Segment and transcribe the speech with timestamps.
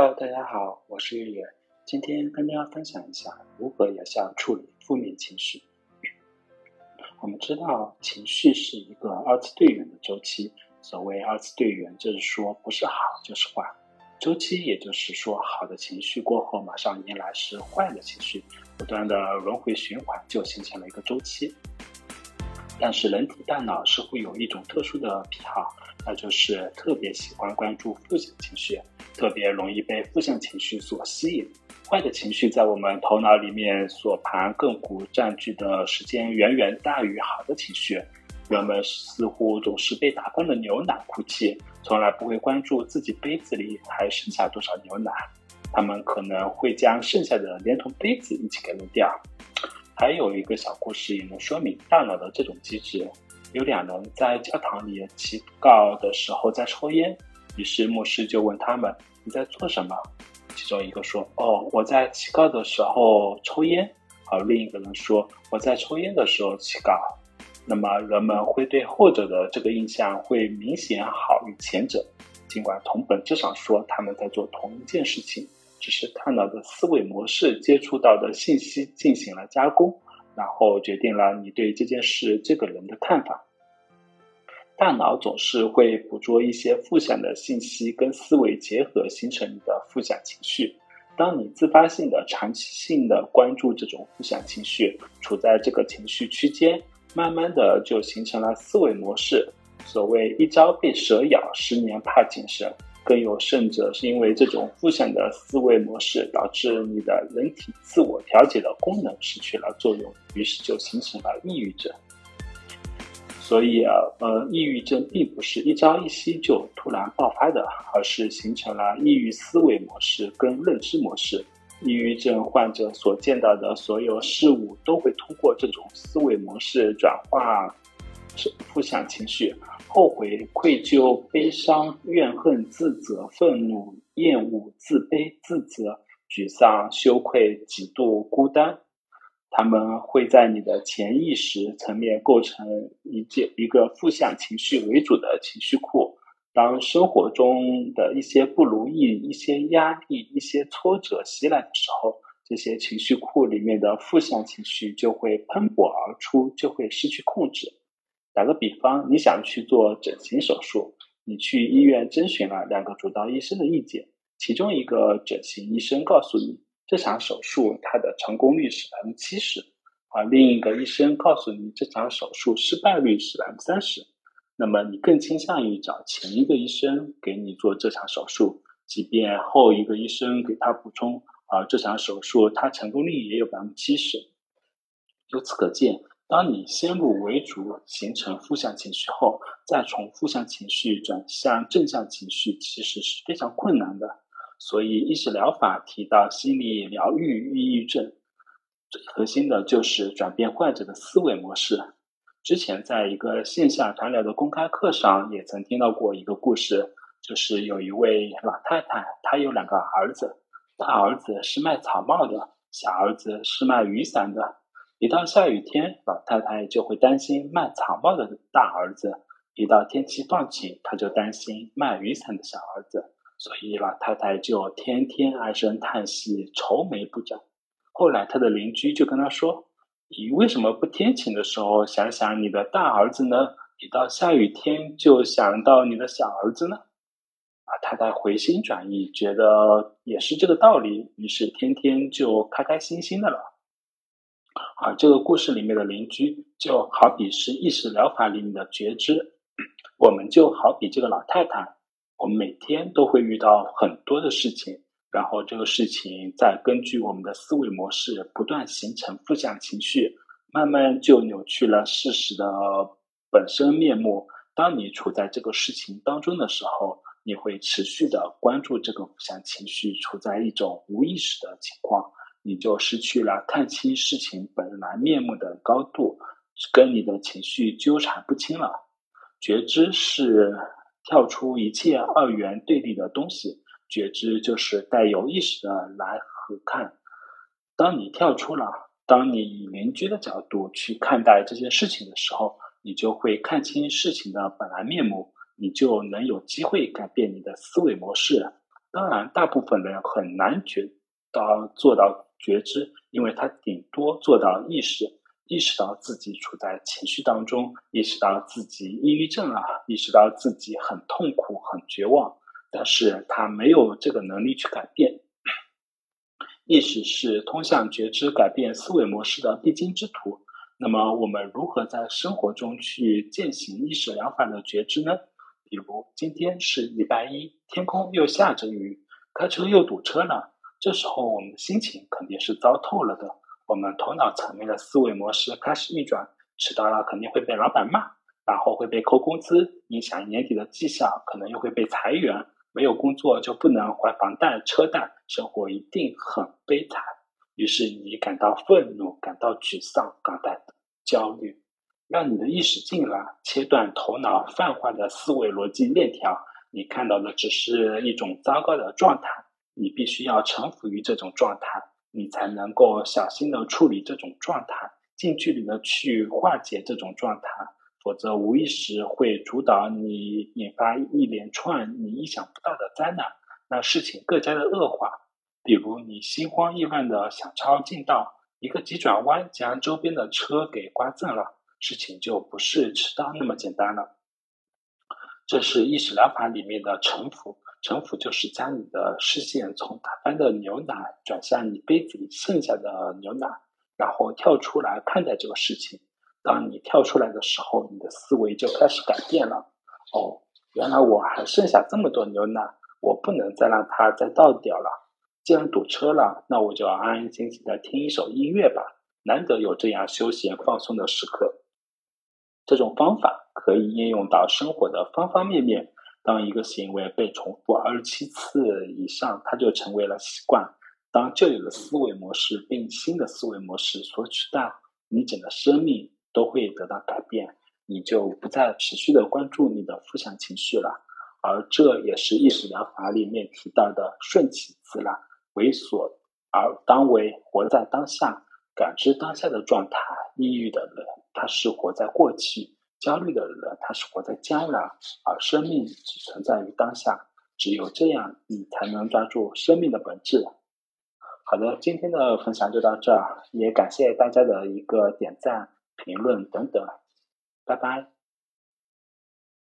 [0.00, 1.42] Hello，大家好，我是月月，
[1.84, 5.60] 今天跟大家分享一下如何有效处理负面情绪。
[7.20, 10.52] 我们知道，情绪是一个二次对元的周期。
[10.82, 12.92] 所谓二次对元，就是说不是好
[13.24, 13.64] 就是坏。
[14.20, 18.44] 周期也就是说，好的情绪过后，马上迎来是坏的情绪，
[18.76, 21.52] 不断的轮回循环，就形成了一个周期。
[22.78, 25.74] 但是人体大脑是会有一种特殊的癖好，
[26.08, 28.80] 那就是特别喜欢关注负向情绪。
[29.14, 31.46] 特别容易被负向情绪所吸引，
[31.86, 38.00] 坏的情绪在我们头脑里面所盘亘古占据的时间远远大于好的情绪。
[38.48, 45.12] 人们似乎总是被打翻的牛奶哭泣，从来不会关注自己杯子里还剩下多少牛奶。
[45.74, 49.14] 他们可能会将剩下的连同杯子一起给扔掉。
[49.94, 53.06] 还有一个小故事也能说明大脑的这种机制：
[53.58, 57.16] 有两人在教堂里祈告的时候在抽烟。
[57.56, 58.94] 于是牧师就问他们
[59.24, 59.96] ：“你在做什么？”
[60.54, 63.90] 其中一个说：“哦，我在祈告的时候抽烟。”
[64.30, 66.92] 而另一个人说：“我在抽烟的时候祈告。”
[67.66, 72.02] 那么人们会对后者的这个印象会明显好于前者，
[72.48, 75.44] 尽管从本质上说他们在做同一件事情，
[75.80, 79.92] 只是大脑的思维模式接触到的信息进行了加工，
[80.36, 83.44] 然后决定了你对这件事、这个人的看法。
[84.78, 90.72] 大脑总是会捕捉一些负向的信息，跟思维结合形成你的负向情绪。
[91.16, 96.80] 当你自发性的、长期性的关注这种负向情绪，处在这个情绪区间，
[97.12, 99.48] 慢慢的就形成了思维模式。
[99.84, 102.72] 所谓一朝被蛇咬，十年怕井绳。
[103.02, 111.90] 更有甚者，是因为这种负向的思维模式，导致你的人体自我调节的功能失去了作用，于是就形成了抑郁症。
[113.48, 121.42] 所以啊，呃，抑郁症并不是一朝一夕就突然爆发的，而是形成了抑郁思维模式跟认知模式。
[121.80, 127.74] 抑郁症患者所见到的所有事物，都会通过这种思维模式转化
[128.36, 129.54] 是负向情绪：
[129.86, 138.78] 后悔、愧疚、悲伤、怨恨、自责、愤怒、厌恶、自卑、自责、沮丧、羞愧、嫉妒、孤单。
[139.50, 142.66] 他们会在你的潜意识层面构成
[143.02, 146.16] 一件一个负向情绪为主的情绪库。
[146.52, 157.72] 当生活中的一些不如意、一些压力、一些挫折袭来的时候，这些情绪库里面的负向情绪就会喷薄而出，就会失去控制。
[158.34, 160.94] 打个比方，你想去做整形手术，
[161.24, 166.60] 你去医院征询了两个主刀医生的意见，其中一个整形医生告诉你。
[166.88, 169.64] 这场手术它的成功率是百分之七十，
[170.08, 174.06] 而另一个医生告诉你这场手术失败率是百分之三十，
[174.56, 184.18] 那么你更倾向于找前一个医生给你做这场手术，即便后一个医生给他补充，啊，这场手术它成功率也有百分之七十。
[185.28, 194.08] 由此可见，当你先入为主形成负向情绪后，再从负向情绪转向正向情绪，其实是非常困难的。
[194.58, 198.12] 所以，意识疗法提到心理疗愈抑郁症，
[198.90, 201.80] 最核心的就是转变患者的思维模式。
[202.42, 210.36] 之前在一个线下谈聊的公开课上，也曾听到过一个故事，就是有一位老太太，她有两个儿子，
[210.76, 214.56] 大儿子是卖草帽的，小儿子是卖雨伞的。
[214.98, 219.10] 一到下雨天，老太太就会担心卖草帽的大儿子；
[219.54, 223.14] 一到天气放晴，她就担心卖雨伞的小儿子。
[223.38, 227.38] 所以老太太就天天唉声叹气、愁眉不展。
[227.92, 229.68] 后来她的邻居就跟她说
[230.10, 233.54] ：“你为什么不天晴的时候想想你的大儿子呢？
[233.78, 236.76] 一到下雨天就想到你的小儿子呢？”
[237.64, 243.38] 老太太回心转意，觉得也是这个道理，于是天天就开开心心的了。
[244.82, 249.34] 而这个故事里面的邻居，就好比是意识疗法里面的觉知，
[249.98, 251.77] 我们就好比这个老太太。
[252.18, 254.76] 我们每天都会遇到很多的事情，
[255.12, 260.18] 然后这个事情再根据我们的思维模式不断形成负向情绪，
[260.52, 262.44] 慢慢就扭曲了事实的
[263.30, 264.26] 本身面目。
[264.52, 272.04] 当你处在这个事情当中的时候，你会持续的关注这个负向情绪，处在一种无意识的情况，
[272.42, 276.18] 你就失去了看清事情本来面目的高度，
[276.72, 278.72] 跟你的情绪纠缠不清了。
[279.40, 280.58] 觉知是。
[281.08, 286.98] 跳出一切二元对立的东西，觉知就是带有意识的来和看。
[287.76, 288.66] 当你跳出了，
[289.06, 298.52] 当你以邻居的角度去看待这件事情的时候，你就会看清事情的本来面目，你就能有机会改变你的思维模式。
[298.90, 300.90] 当然，大部分人很难觉
[301.32, 305.06] 到做到觉知，因为他顶多做到意识，
[305.48, 312.36] 意识到自己处在情绪当中，意识到自己抑郁症了，意识到自己很痛苦、很绝望，
[312.70, 315.20] 但是他没有这个能力去改变。
[316.66, 320.44] 意识是通向觉知、改变思维模式的必经之途。
[320.76, 325.16] 那么，我们如何在生活中去践行意识疗法的觉知呢？
[325.64, 329.02] 比如，今天是礼拜一，天空又下着雨，
[329.32, 330.54] 开车又堵车了。
[330.78, 333.34] 这时候，我们的心情肯定是糟透了的。
[333.68, 336.26] 我们头脑层面的思维模式开始运转，
[336.56, 338.00] 迟到了肯定会被老板骂，
[338.46, 342.46] 然后会被扣工资，影响年底的绩效，可能又会被裁员。
[342.72, 347.02] 没有工作就不能还房贷、车贷，生活一定很悲惨。
[347.56, 350.50] 于是你感到愤怒，感到沮丧，感到
[351.04, 351.62] 焦虑。
[352.06, 356.38] 让你的意识进来，切断头脑泛化的思维逻辑链条。
[356.70, 359.28] 你看到的只是一种糟糕的状态，
[359.74, 361.82] 你必须要臣服于这种状态，
[362.18, 367.48] 你才能够小心的处理这种状态，近距离的去化解这种状态。
[368.02, 373.26] 否则，无意识会主导你，引发一连串你意想不到的灾难，
[373.68, 375.10] 让事情更加的恶化。
[375.62, 384.16] 比如，你心慌意乱的想超近道，一个急转弯将周边的车给刮蹭了，事情就不是迟到那么简单了。
[385.46, 390.94] 这是意识疗法里面的沉浮，臣服就是将你的视线从打翻的牛奶
[391.24, 393.46] 转向你杯子里剩下的牛奶，
[393.96, 396.00] 然后跳出来看待这个事情。
[396.42, 399.70] 当你跳出来的时候，你的思维就开始改变了。
[400.12, 400.42] 哦，
[400.74, 402.62] 原来我还剩下这么多牛奶，
[403.00, 404.90] 我不能再让它再倒掉了。
[405.44, 408.82] 既然堵车了，那我就安安静静的听一首音乐吧。
[409.22, 411.54] 难得有这样休闲放松的时刻。
[412.66, 415.92] 这种方法可以应用到生活的方方面面。
[416.28, 420.62] 当一个行为被重复二十七次以上，它就成为了习惯。
[421.10, 424.70] 当旧有的思维模式被新的思维模式所取代，
[425.08, 426.12] 你整个生命。
[426.30, 431.02] 都会得到改变，你就不再持续的关注你的负向情绪了，
[431.42, 435.12] 而这也是意识疗法里面提到的顺其自然，
[435.54, 436.06] 为所
[436.52, 438.44] 而当为，活在当下，
[438.76, 439.98] 感知当下的状态。
[440.36, 444.90] 抑郁的人，他是活在过去；焦虑的人，他是活在将来。
[445.24, 450.44] 而生命只存在于当下，只有这样，你才能抓住生命的本质。
[451.44, 455.70] 好的，今天的分享就到这儿，也感谢大家的一个点赞。
[456.00, 456.86] 评论等等，
[457.64, 458.17] 拜拜。